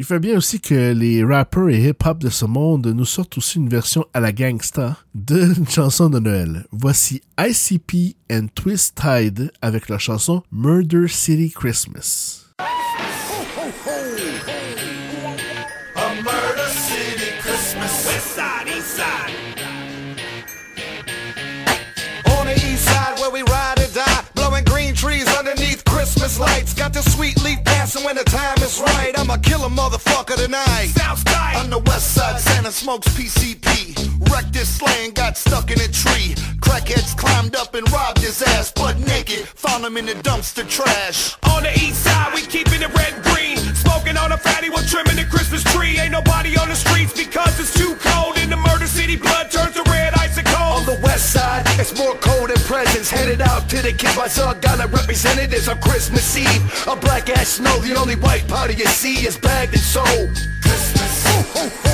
Il 0.00 0.04
fait 0.04 0.20
bien 0.20 0.36
aussi 0.36 0.60
que 0.60 0.92
les 0.92 1.24
rappers 1.24 1.68
et 1.70 1.88
hip-hop 1.88 2.18
de 2.18 2.30
ce 2.30 2.44
monde 2.44 2.86
nous 2.86 3.04
sortent 3.04 3.36
aussi 3.36 3.58
une 3.58 3.68
version 3.68 4.06
à 4.14 4.20
la 4.20 4.30
gangsta 4.30 4.96
d'une 5.12 5.68
chanson 5.68 6.08
de 6.08 6.20
Noël. 6.20 6.66
Voici 6.70 7.20
ICP 7.36 8.16
and 8.30 8.46
Twist 8.54 8.96
Tide 8.96 9.50
avec 9.60 9.88
la 9.88 9.98
chanson 9.98 10.44
Murder 10.52 11.08
City 11.08 11.50
Christmas. 11.50 12.44
A 15.96 16.22
murder 16.22 16.68
city 16.70 17.32
Christmas. 17.40 18.06
West 18.06 18.36
side, 18.36 18.68
east 18.68 18.86
side. 18.86 19.57
Christmas 26.28 26.50
lights. 26.50 26.74
Got 26.74 26.92
the 26.92 27.02
sweet 27.02 27.42
leaf 27.42 27.64
passing 27.64 28.04
when 28.04 28.16
the 28.16 28.24
time 28.24 28.58
is 28.58 28.80
right. 28.80 29.18
I'ma 29.18 29.36
kill 29.38 29.64
a 29.64 29.68
killer 29.68 29.74
motherfucker 29.74 30.36
tonight. 30.36 30.92
South 30.94 31.26
side. 31.26 31.56
On 31.56 31.70
the 31.70 31.78
west 31.78 32.14
side, 32.14 32.38
Santa 32.38 32.70
smokes 32.70 33.08
PCP. 33.16 33.96
Wrecked 34.30 34.54
his 34.54 34.78
and 35.00 35.14
got 35.14 35.38
stuck 35.38 35.70
in 35.70 35.80
a 35.80 35.88
tree. 35.88 36.34
Crackheads 36.60 37.16
climbed 37.16 37.56
up 37.56 37.74
and 37.74 37.90
robbed 37.90 38.18
his 38.18 38.42
ass, 38.42 38.70
butt 38.72 38.98
naked. 38.98 39.48
Found 39.64 39.84
him 39.84 39.96
in 39.96 40.04
the 40.04 40.16
dumpster 40.20 40.68
trash. 40.68 41.34
On 41.54 41.62
the 41.62 41.72
east 41.72 42.04
side, 42.04 42.34
we 42.34 42.42
keeping 42.42 42.82
it 42.82 42.92
red 42.94 43.14
green. 43.24 43.56
Smoking 43.74 44.18
on 44.18 44.32
a 44.32 44.36
fatty 44.36 44.68
while 44.68 44.84
trimming 44.84 45.16
the 45.16 45.24
Christmas 45.24 45.64
tree. 45.72 45.98
Ain't 45.98 46.12
nobody 46.12 46.58
on 46.58 46.68
the 46.68 46.76
streets 46.76 47.14
because 47.16 47.58
it's 47.58 47.72
too 47.72 47.96
cold. 48.00 48.36
In 48.36 48.50
the 48.50 48.56
murder 48.56 48.86
city, 48.86 49.16
blood 49.16 49.50
turns 49.50 49.74
to 49.76 49.82
red 49.90 50.17
icicle. 50.38 50.62
On 50.62 50.84
the 50.84 50.98
west 51.02 51.32
side, 51.32 51.62
it's 51.78 51.96
more 51.98 52.14
cold 52.16 52.50
than 52.50 52.58
presents. 52.58 53.10
Headed 53.10 53.40
out 53.40 53.68
to 53.70 53.82
the 53.82 53.92
by 54.16 54.28
Ghana 54.60 54.86
representatives 54.88 55.68
on 55.68 55.80
Christmas 55.80 56.36
Eve. 56.36 56.86
A 56.86 56.96
black 56.96 57.28
ash 57.30 57.48
snow, 57.48 57.78
the 57.80 57.94
only 57.96 58.16
white 58.16 58.46
powder 58.48 58.72
you 58.72 58.86
see 58.86 59.26
is 59.26 59.36
bagged 59.36 59.72
and 59.74 59.82
sold. 59.82 60.48
Christmas. 60.62 61.26
It's 61.56 61.87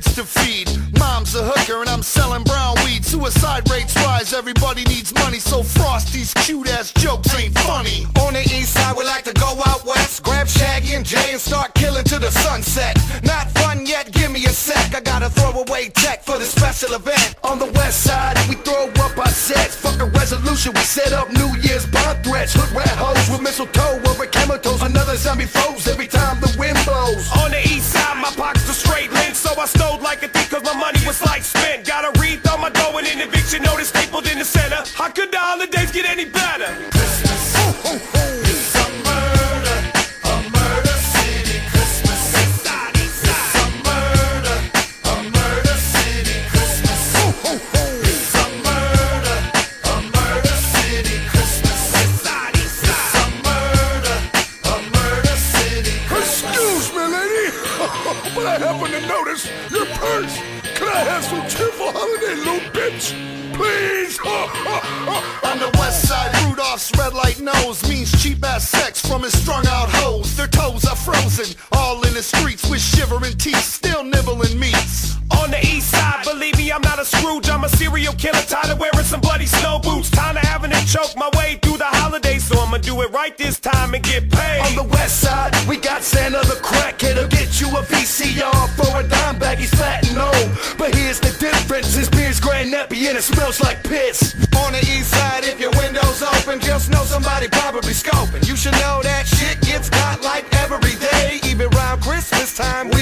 kids 0.00 0.14
to 0.14 0.24
feed. 0.24 0.68
Mom's 0.98 1.34
a 1.34 1.42
hooker 1.42 1.80
and 1.80 1.88
I'm 1.88 2.02
selling 2.02 2.44
brown 2.44 2.76
weed. 2.84 3.04
Suicide 3.04 3.68
rates 3.70 3.94
rise, 3.96 4.32
everybody 4.32 4.82
needs 4.84 5.12
money. 5.14 5.38
So 5.38 5.62
Frosty's 5.62 6.32
cute 6.34 6.68
ass 6.68 6.92
jokes 6.92 7.34
ain't 7.34 7.56
funny. 7.58 8.06
On 8.20 8.32
the 8.32 8.42
east 8.42 8.74
side, 8.74 8.96
we 8.96 9.04
like 9.04 9.24
to 9.24 9.32
go 9.34 9.60
out 9.66 9.84
west. 9.84 10.22
Grab 10.22 10.48
Shaggy 10.48 10.94
and 10.94 11.04
Jay 11.04 11.32
and 11.32 11.40
start 11.40 11.74
killing 11.74 12.04
to 12.04 12.18
the 12.18 12.30
sunset. 12.30 12.96
Not 13.24 13.50
fun 13.50 13.86
yet, 13.86 14.12
give 14.12 14.30
me 14.30 14.44
a 14.44 14.50
sec. 14.50 14.94
I 14.94 15.00
gotta 15.00 15.30
throw 15.30 15.52
away 15.62 15.88
tech 15.90 16.22
for 16.22 16.38
the 16.38 16.44
special 16.44 16.94
event. 16.94 17.34
On 17.44 17.58
the 17.58 17.70
west 17.72 18.04
side, 18.04 18.36
we 18.48 18.56
throw 18.56 18.88
up 19.04 19.18
our 19.18 19.28
sets. 19.28 19.76
Fuck 19.76 20.00
a 20.00 20.06
resolution, 20.06 20.72
we 20.74 20.80
set 20.80 21.12
up 21.12 21.30
New 21.30 21.50
Year's 21.62 21.86
bomb 21.86 22.16
threats. 22.22 22.54
Hood 22.54 22.72
rat 22.76 22.96
hoes 22.96 23.30
with 23.30 23.42
mistletoe 23.42 24.00
over 24.08 24.26
toes. 24.26 24.82
Another 24.82 25.16
zombie 25.16 25.46
foes 25.46 25.79
I 29.60 29.66
stole 29.66 29.98
like 29.98 30.22
a 30.22 30.28
thief 30.28 30.48
cause 30.48 30.64
my 30.64 30.72
money 30.72 31.00
was 31.06 31.20
like 31.20 31.42
spent. 31.42 31.86
Got 31.86 32.16
a 32.16 32.19
happen 58.72 58.92
to 58.92 59.06
notice 59.08 59.46
your 59.70 59.86
purse. 59.86 60.36
Can 60.76 60.88
I 60.88 61.00
have 61.00 61.24
some 61.24 61.42
cheerful 61.48 61.90
holiday, 61.90 62.34
little 62.36 62.70
bitch? 62.70 63.49
Please. 63.60 64.18
On 64.24 65.58
the 65.58 65.70
west 65.78 66.08
side, 66.08 66.32
Rudolph's 66.44 66.90
red 66.96 67.12
light 67.12 67.40
nose 67.40 67.86
means 67.86 68.10
cheap 68.22 68.42
ass 68.42 68.66
sex 68.66 69.04
from 69.06 69.22
his 69.22 69.38
strung 69.38 69.66
out 69.66 69.90
hoes. 69.90 70.34
Their 70.34 70.46
toes 70.46 70.86
are 70.86 70.96
frozen, 70.96 71.54
all 71.72 72.02
in 72.06 72.14
the 72.14 72.22
streets 72.22 72.68
with 72.70 72.80
shivering 72.80 73.36
teeth, 73.36 73.62
still 73.62 74.02
nibbling 74.02 74.58
meats. 74.58 75.16
On 75.42 75.50
the 75.50 75.60
east 75.60 75.90
side, 75.90 76.24
believe 76.24 76.56
me, 76.56 76.72
I'm 76.72 76.80
not 76.80 76.98
a 76.98 77.04
Scrooge. 77.04 77.50
I'm 77.50 77.64
a 77.64 77.68
serial 77.68 78.14
killer, 78.14 78.40
tired 78.48 78.70
of 78.70 78.78
wearing 78.80 79.04
some 79.04 79.20
bloody 79.20 79.46
snow 79.46 79.78
boots. 79.78 80.10
Time 80.10 80.36
to 80.36 80.40
having 80.40 80.70
to 80.70 80.86
choke 80.86 81.14
my 81.16 81.30
way 81.36 81.58
through 81.60 81.76
the 81.78 81.90
holidays, 82.00 82.44
so 82.44 82.58
I'ma 82.58 82.78
do 82.78 83.02
it 83.02 83.10
right 83.10 83.36
this 83.36 83.60
time 83.60 83.94
and 83.94 84.02
get 84.02 84.30
paid. 84.30 84.60
On 84.66 84.74
the 84.74 84.88
west 84.94 85.20
side, 85.20 85.54
we 85.68 85.76
got 85.76 86.02
Santa 86.02 86.40
the 86.48 86.58
crackhead'll 86.64 87.28
get 87.28 87.60
you 87.60 87.68
a 87.68 87.82
VCR 87.82 88.68
for 88.76 89.00
a 89.00 89.06
dime 89.06 89.38
bag. 89.38 89.58
He's 89.58 89.70
fat 89.70 90.08
and 90.08 90.18
old, 90.18 90.39
nappy 92.70 93.08
and 93.08 93.18
it 93.18 93.22
smells 93.22 93.60
like 93.60 93.82
piss. 93.82 94.34
On 94.56 94.72
the 94.72 94.78
east 94.78 95.10
side, 95.10 95.44
if 95.44 95.58
your 95.58 95.70
window's 95.72 96.22
open, 96.22 96.60
just 96.60 96.90
know 96.90 97.02
somebody 97.04 97.48
probably 97.48 97.92
scoping. 97.92 98.46
You 98.46 98.56
should 98.56 98.74
know 98.74 99.00
that 99.02 99.26
shit 99.26 99.60
gets 99.62 99.88
hot 99.92 100.22
like 100.22 100.46
every 100.62 100.94
day. 100.96 101.40
Even 101.44 101.72
around 101.74 102.02
Christmas 102.02 102.54
time, 102.56 102.88
we 102.90 102.99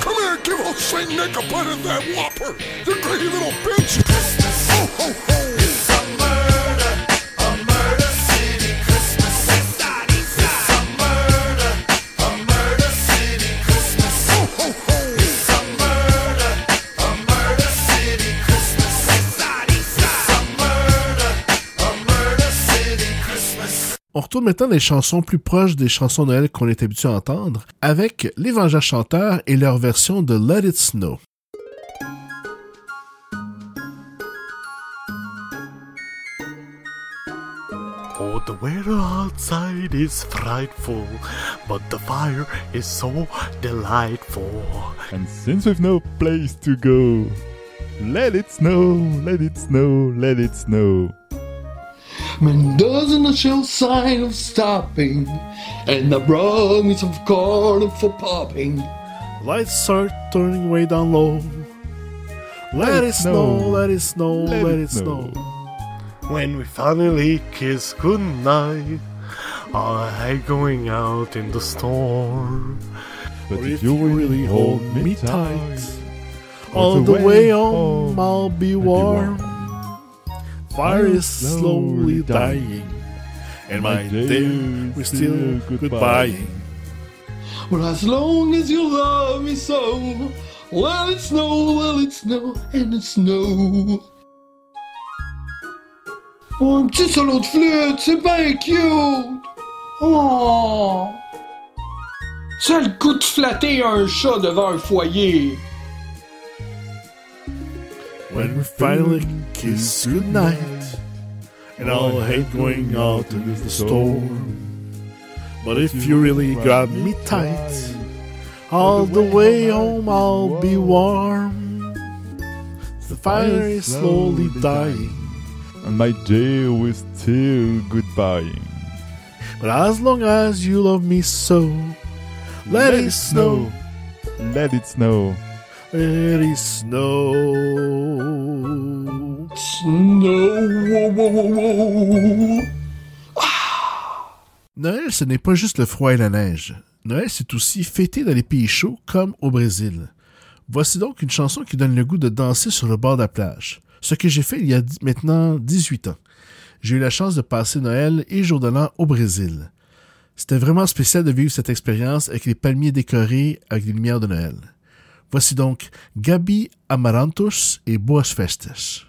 come 0.00 0.14
here 0.16 0.36
give 0.42 0.60
old 0.60 0.76
Saint 0.76 1.10
Nick 1.10 1.36
a 1.36 1.42
bite 1.50 1.72
of 1.72 1.82
that 1.84 2.02
whopper, 2.16 2.56
you 2.86 3.00
greedy 3.02 3.28
little 3.28 3.52
bitch! 3.62 4.02
Oh, 4.70 4.88
it's 5.10 5.44
a 5.44 5.47
retourne 24.28 24.44
maintenant 24.44 24.68
les 24.68 24.78
chansons 24.78 25.22
plus 25.22 25.38
proches 25.38 25.74
des 25.74 25.88
chansons 25.88 26.26
de 26.26 26.32
Noël 26.32 26.50
qu'on 26.50 26.68
est 26.68 26.82
habitué 26.82 27.08
à 27.08 27.12
entendre, 27.12 27.64
avec 27.80 28.30
les 28.36 28.50
Vengeurs 28.50 28.82
Chanteurs 28.82 29.40
et 29.46 29.56
leur 29.56 29.78
version 29.78 30.20
de 30.20 30.34
Let 30.34 30.68
It 30.68 30.76
Snow. 30.76 31.18
Oh, 38.20 38.38
the 38.44 38.52
weather 38.60 38.98
outside 39.00 39.94
is 39.94 40.26
frightful, 40.28 41.06
but 41.66 41.80
the 41.88 41.98
fire 41.98 42.46
is 42.74 42.84
so 42.84 43.26
delightful. 43.62 44.44
And 45.10 45.26
since 45.26 45.64
we've 45.64 45.80
no 45.80 46.02
place 46.18 46.54
to 46.60 46.76
go, 46.76 47.24
let 48.02 48.34
it 48.34 48.50
snow, 48.50 48.92
let 49.24 49.40
it 49.40 49.56
snow, 49.56 50.12
let 50.14 50.38
it 50.38 50.54
snow. 50.54 51.14
Man 52.40 52.76
doesn't 52.76 53.34
show 53.34 53.62
sign 53.64 54.22
of 54.22 54.32
stopping, 54.32 55.26
and 55.88 56.12
the 56.12 56.20
promise 56.20 57.02
of 57.02 57.18
corn 57.24 57.90
for 57.90 58.12
popping. 58.12 58.80
Lights 59.42 59.72
start 59.72 60.12
turning 60.32 60.70
way 60.70 60.86
down 60.86 61.12
low. 61.12 61.42
Let, 62.72 63.02
it 63.02 63.14
snow, 63.14 63.56
let 63.56 63.90
it 63.90 63.98
snow, 63.98 64.44
let, 64.44 64.78
it 64.78 64.90
snow. 64.90 65.32
When 66.28 66.58
we 66.58 66.64
finally 66.64 67.42
kiss 67.50 67.92
goodnight, 67.94 69.00
I 69.74 70.10
hate 70.22 70.46
going 70.46 70.88
out 70.88 71.34
in 71.34 71.50
the 71.50 71.60
storm. 71.60 72.78
But 73.48 73.60
if 73.60 73.82
you 73.82 73.96
really 73.96 74.46
hold 74.46 74.82
me 74.94 75.16
tight, 75.16 75.80
All 76.72 77.00
the 77.00 77.12
way 77.14 77.48
home 77.48 78.20
I'll 78.20 78.50
be 78.50 78.76
warm. 78.76 79.47
Fire 80.78 81.06
is 81.06 81.26
slowly 81.26 82.22
dying, 82.22 82.88
and 83.68 83.82
my 83.82 84.06
day 84.06 84.46
is 84.94 85.08
still 85.08 85.58
goodbying. 85.66 86.46
Well, 87.68 87.84
as 87.84 88.04
long 88.04 88.54
as 88.54 88.70
you 88.70 88.88
love 88.88 89.42
me 89.42 89.56
so, 89.56 89.98
let 90.70 91.08
it 91.08 91.18
snow, 91.18 91.48
let 91.48 92.04
it 92.04 92.12
snow, 92.12 92.54
and 92.72 92.94
it 92.94 93.02
snow. 93.02 94.04
Oh, 96.60 96.76
un 96.76 96.86
petit 96.86 97.08
solo 97.08 97.40
de 97.40 97.46
flûte, 97.46 97.98
c'est 97.98 98.22
bien 98.22 98.52
cute! 98.58 99.42
Oh! 100.00 101.08
Ça 102.60 102.78
le 102.78 102.96
coup 103.00 103.14
de 103.14 103.24
flatter 103.24 103.82
un 103.82 104.06
chat 104.06 104.38
devant 104.38 104.74
un 104.74 104.78
foyer. 104.78 105.58
When 108.32 108.56
we 108.56 108.62
finally 108.62 109.26
kiss 109.58 110.06
goodnight, 110.06 110.84
and 111.78 111.90
I'll 111.90 112.20
hate 112.20 112.50
going 112.52 112.94
out 112.96 113.30
in 113.32 113.54
the 113.54 113.68
storm. 113.68 114.54
But 115.64 115.78
if 115.78 116.06
you 116.06 116.20
really 116.20 116.54
grab 116.54 116.88
me 116.90 117.14
tight, 117.26 117.94
all 118.70 119.04
the 119.04 119.22
way 119.22 119.68
home 119.68 120.08
I'll 120.08 120.60
be 120.60 120.76
warm. 120.76 121.92
The 123.08 123.16
fire 123.16 123.66
is 123.68 123.86
slowly 123.86 124.48
dying, 124.60 125.10
and 125.84 125.98
my 125.98 126.12
day 126.24 126.70
is 126.88 127.04
still 127.16 127.80
goodbying. 127.90 128.62
but 129.60 129.70
as 129.70 130.00
long 130.00 130.22
as 130.22 130.64
you 130.66 130.80
love 130.80 131.02
me 131.02 131.20
so, 131.22 131.60
let, 132.70 132.94
it 132.94 133.10
snow, 133.10 133.72
Let 134.54 134.72
it 134.72 134.86
snow. 134.86 135.34
let 135.92 136.40
it 136.40 136.56
snow. 136.58 138.47
Noël, 144.76 145.10
ce 145.10 145.24
n'est 145.24 145.38
pas 145.38 145.54
juste 145.54 145.78
le 145.78 145.86
froid 145.86 146.12
et 146.12 146.16
la 146.16 146.30
neige. 146.30 146.76
Noël, 147.04 147.28
c'est 147.28 147.54
aussi 147.54 147.82
fêter 147.84 148.24
dans 148.24 148.34
les 148.34 148.42
pays 148.42 148.66
chauds 148.66 148.98
comme 149.06 149.34
au 149.40 149.50
Brésil. 149.50 150.12
Voici 150.68 150.98
donc 150.98 151.22
une 151.22 151.30
chanson 151.30 151.64
qui 151.64 151.76
donne 151.76 151.94
le 151.94 152.04
goût 152.04 152.18
de 152.18 152.28
danser 152.28 152.70
sur 152.70 152.88
le 152.88 152.96
bord 152.96 153.16
de 153.16 153.22
la 153.22 153.28
plage. 153.28 153.80
Ce 154.00 154.14
que 154.14 154.28
j'ai 154.28 154.42
fait 154.42 154.60
il 154.60 154.66
y 154.66 154.74
a 154.74 154.82
maintenant 155.02 155.58
18 155.58 156.08
ans. 156.08 156.18
J'ai 156.82 156.96
eu 156.96 157.00
la 157.00 157.10
chance 157.10 157.34
de 157.34 157.40
passer 157.40 157.80
Noël 157.80 158.24
et 158.28 158.44
jour 158.44 158.60
de 158.60 158.68
l'an 158.68 158.90
au 158.98 159.06
Brésil. 159.06 159.72
C'était 160.36 160.58
vraiment 160.58 160.86
spécial 160.86 161.24
de 161.24 161.32
vivre 161.32 161.50
cette 161.50 161.70
expérience 161.70 162.28
avec 162.28 162.44
les 162.44 162.54
palmiers 162.54 162.92
décorés 162.92 163.58
avec 163.70 163.86
les 163.86 163.92
lumières 163.92 164.20
de 164.20 164.28
Noël. 164.28 164.54
Voici 165.32 165.54
donc 165.54 165.88
Gabi 166.16 166.70
Amarantos 166.88 167.80
et 167.86 167.98
Boas 167.98 168.22
Festas. 168.22 169.07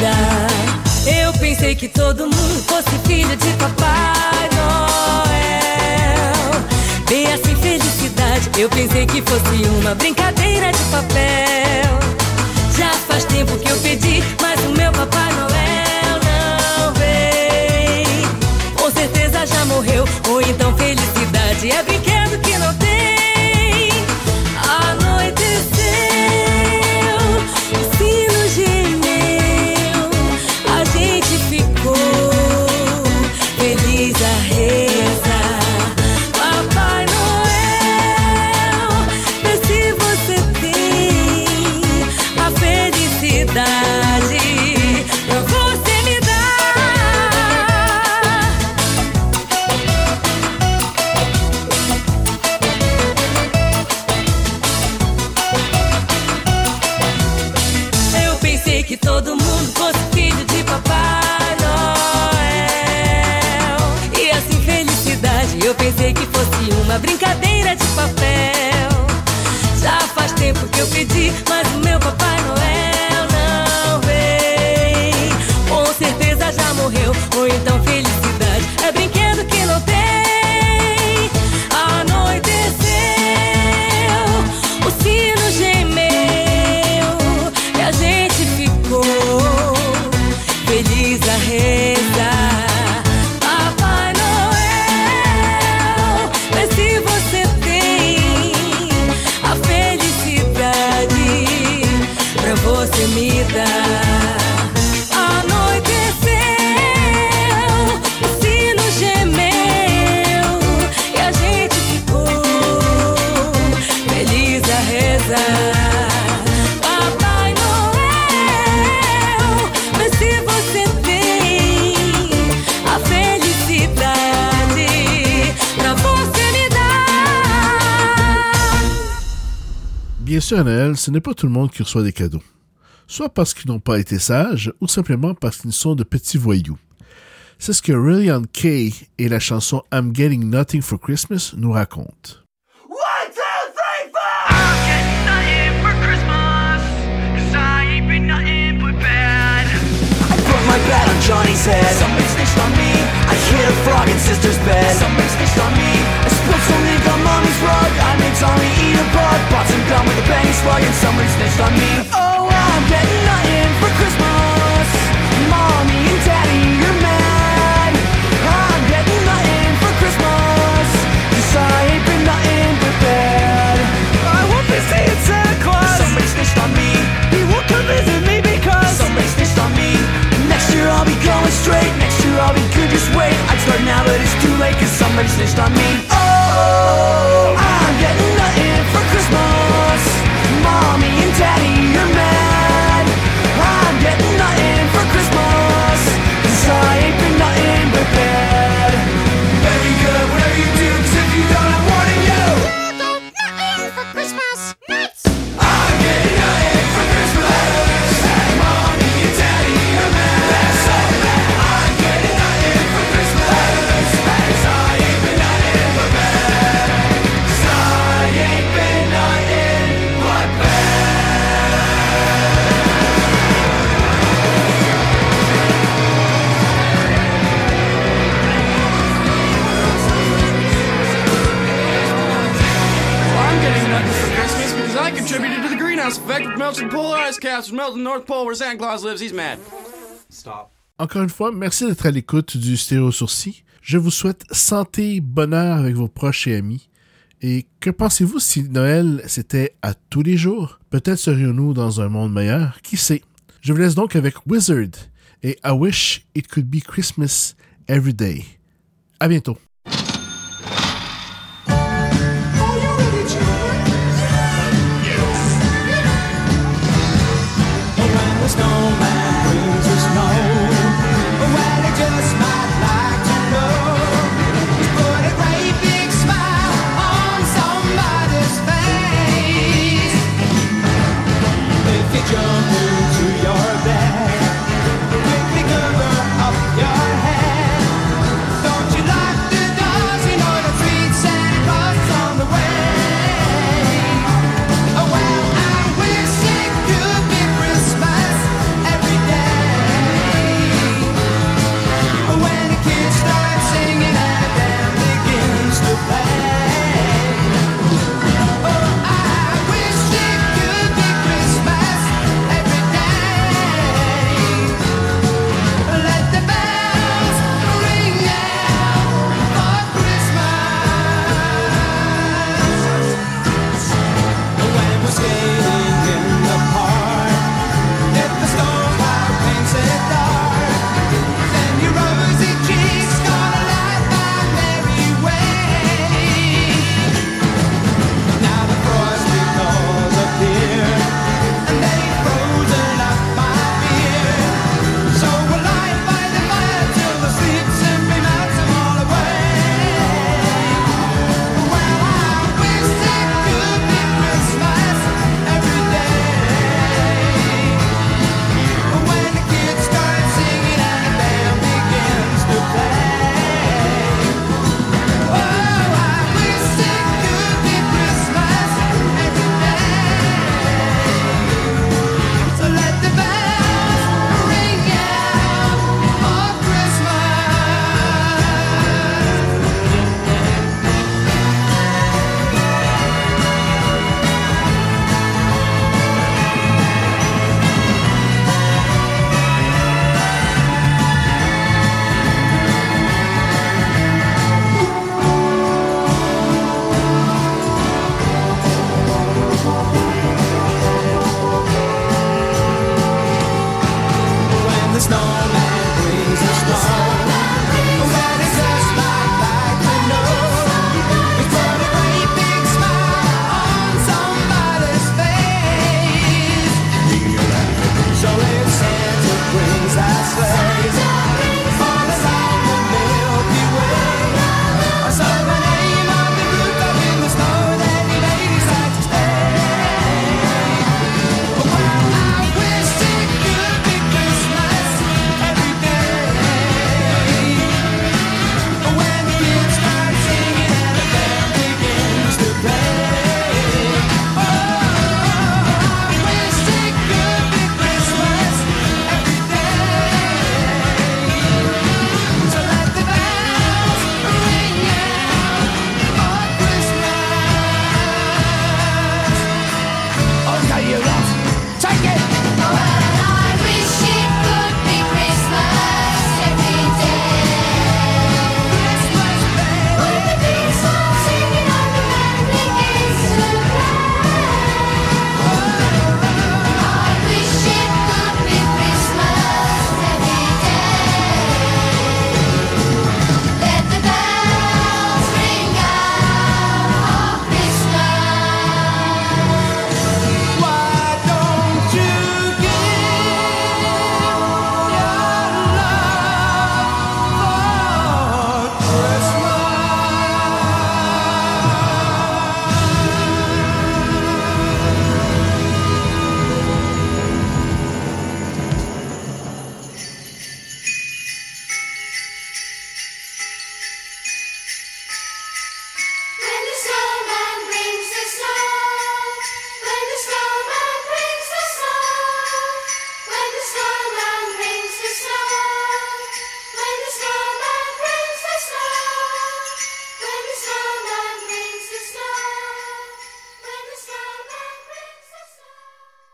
Dar. 0.00 0.48
Eu 1.06 1.32
pensei 1.34 1.74
que 1.74 1.86
todo 1.88 2.24
mundo 2.24 2.64
fosse 2.66 2.90
filho 3.06 3.36
de 3.36 3.52
Papai 3.58 4.48
Noel. 4.56 5.84
Bem 7.08 7.32
assim, 7.32 7.54
felicidade. 7.56 8.50
Eu 8.58 8.68
pensei 8.68 9.06
que 9.06 9.22
fosse 9.22 9.68
uma 9.80 9.94
brincadeira 9.94 10.72
de 10.72 10.84
papel. 10.90 11.98
Já 12.76 12.90
faz 13.06 13.24
tempo 13.24 13.56
que 13.58 13.70
eu 13.70 13.76
pedi, 13.78 14.22
mas 14.40 14.60
o 14.64 14.70
meu 14.70 14.90
Papai 14.90 15.32
Noel 15.34 15.63
ce 130.54 131.10
n'est 131.10 131.20
pas 131.20 131.34
tout 131.34 131.46
le 131.46 131.52
monde 131.52 131.72
qui 131.72 131.82
reçoit 131.82 132.02
des 132.02 132.12
cadeaux. 132.12 132.42
Soit 133.08 133.28
parce 133.28 133.54
qu'ils 133.54 133.70
n'ont 133.70 133.80
pas 133.80 133.98
été 133.98 134.18
sages, 134.18 134.72
ou 134.80 134.86
simplement 134.86 135.34
parce 135.34 135.58
qu'ils 135.58 135.72
sont 135.72 135.94
de 135.94 136.04
petits 136.04 136.38
voyous. 136.38 136.78
C'est 137.58 137.72
ce 137.72 137.82
que 137.82 137.92
Ryan 137.92 138.42
Kay 138.52 138.92
et 139.18 139.28
la 139.28 139.40
chanson 139.40 139.82
I'm 139.92 140.14
Getting 140.14 140.48
Nothing 140.48 140.80
for 140.80 141.00
Christmas 141.00 141.54
nous 141.56 141.72
racontent. 141.72 142.44
Somebody 152.44 152.60
on 152.60 152.70
me. 152.76 152.92
I 153.24 153.34
hit 153.48 153.64
a 153.64 153.72
frog 153.84 154.08
in 154.08 154.18
sister's 154.18 154.58
bed. 154.68 154.84
Somebody 154.96 155.28
snitched 155.28 155.58
on 155.64 155.72
me. 155.72 155.90
I 156.24 156.28
spilled 156.28 156.64
some 156.68 156.84
ink 156.84 157.04
on 157.08 157.20
mommy's 157.24 157.60
rug. 157.64 157.90
I 158.04 158.12
made 158.20 158.36
Tommy 158.36 158.68
eat 158.84 159.00
a 159.00 159.06
bug. 159.16 159.38
Bought 159.50 159.66
some 159.68 159.84
gum 159.88 160.04
with 160.04 160.20
a 160.20 160.26
bang 160.28 160.52
slug, 160.60 160.82
and 160.84 160.94
somebody 161.00 161.28
snitched 161.40 161.60
on 161.60 161.72
me. 161.72 161.90
Oh, 162.12 162.44
I'm 162.44 162.84
getting 162.88 163.23
North 238.04 238.26
Pole 238.26 238.44
where 238.44 238.54
Santa 238.54 238.76
Claus 238.76 239.04
lives. 239.04 239.20
He's 239.20 239.32
mad. 239.32 239.58
Stop. 240.28 240.70
Encore 240.98 241.22
une 241.22 241.30
fois, 241.30 241.50
merci 241.50 241.86
d'être 241.86 242.06
à 242.06 242.10
l'écoute 242.10 242.56
du 242.56 242.76
Stéréo 242.76 243.10
Sourcil. 243.10 243.64
Je 243.82 243.98
vous 243.98 244.10
souhaite 244.10 244.44
santé, 244.52 245.20
bonheur 245.20 245.78
avec 245.78 245.96
vos 245.96 246.08
proches 246.08 246.46
et 246.46 246.54
amis. 246.54 246.88
Et 247.42 247.66
que 247.80 247.90
pensez-vous 247.90 248.38
si 248.38 248.62
Noël 248.62 249.22
c'était 249.26 249.74
à 249.82 249.94
tous 249.94 250.22
les 250.22 250.36
jours? 250.36 250.78
Peut-être 250.90 251.18
serions-nous 251.18 251.74
dans 251.74 252.00
un 252.00 252.08
monde 252.08 252.32
meilleur, 252.32 252.80
qui 252.82 252.96
sait? 252.96 253.22
Je 253.60 253.72
vous 253.72 253.78
laisse 253.78 253.94
donc 253.94 254.16
avec 254.16 254.46
Wizard 254.46 255.08
et 255.42 255.58
I 255.64 255.70
Wish 255.70 256.26
It 256.34 256.46
Could 256.46 256.66
Be 256.66 256.82
Christmas 256.82 257.54
Every 257.88 258.14
Day. 258.14 258.44
À 259.18 259.28
bientôt. 259.28 259.58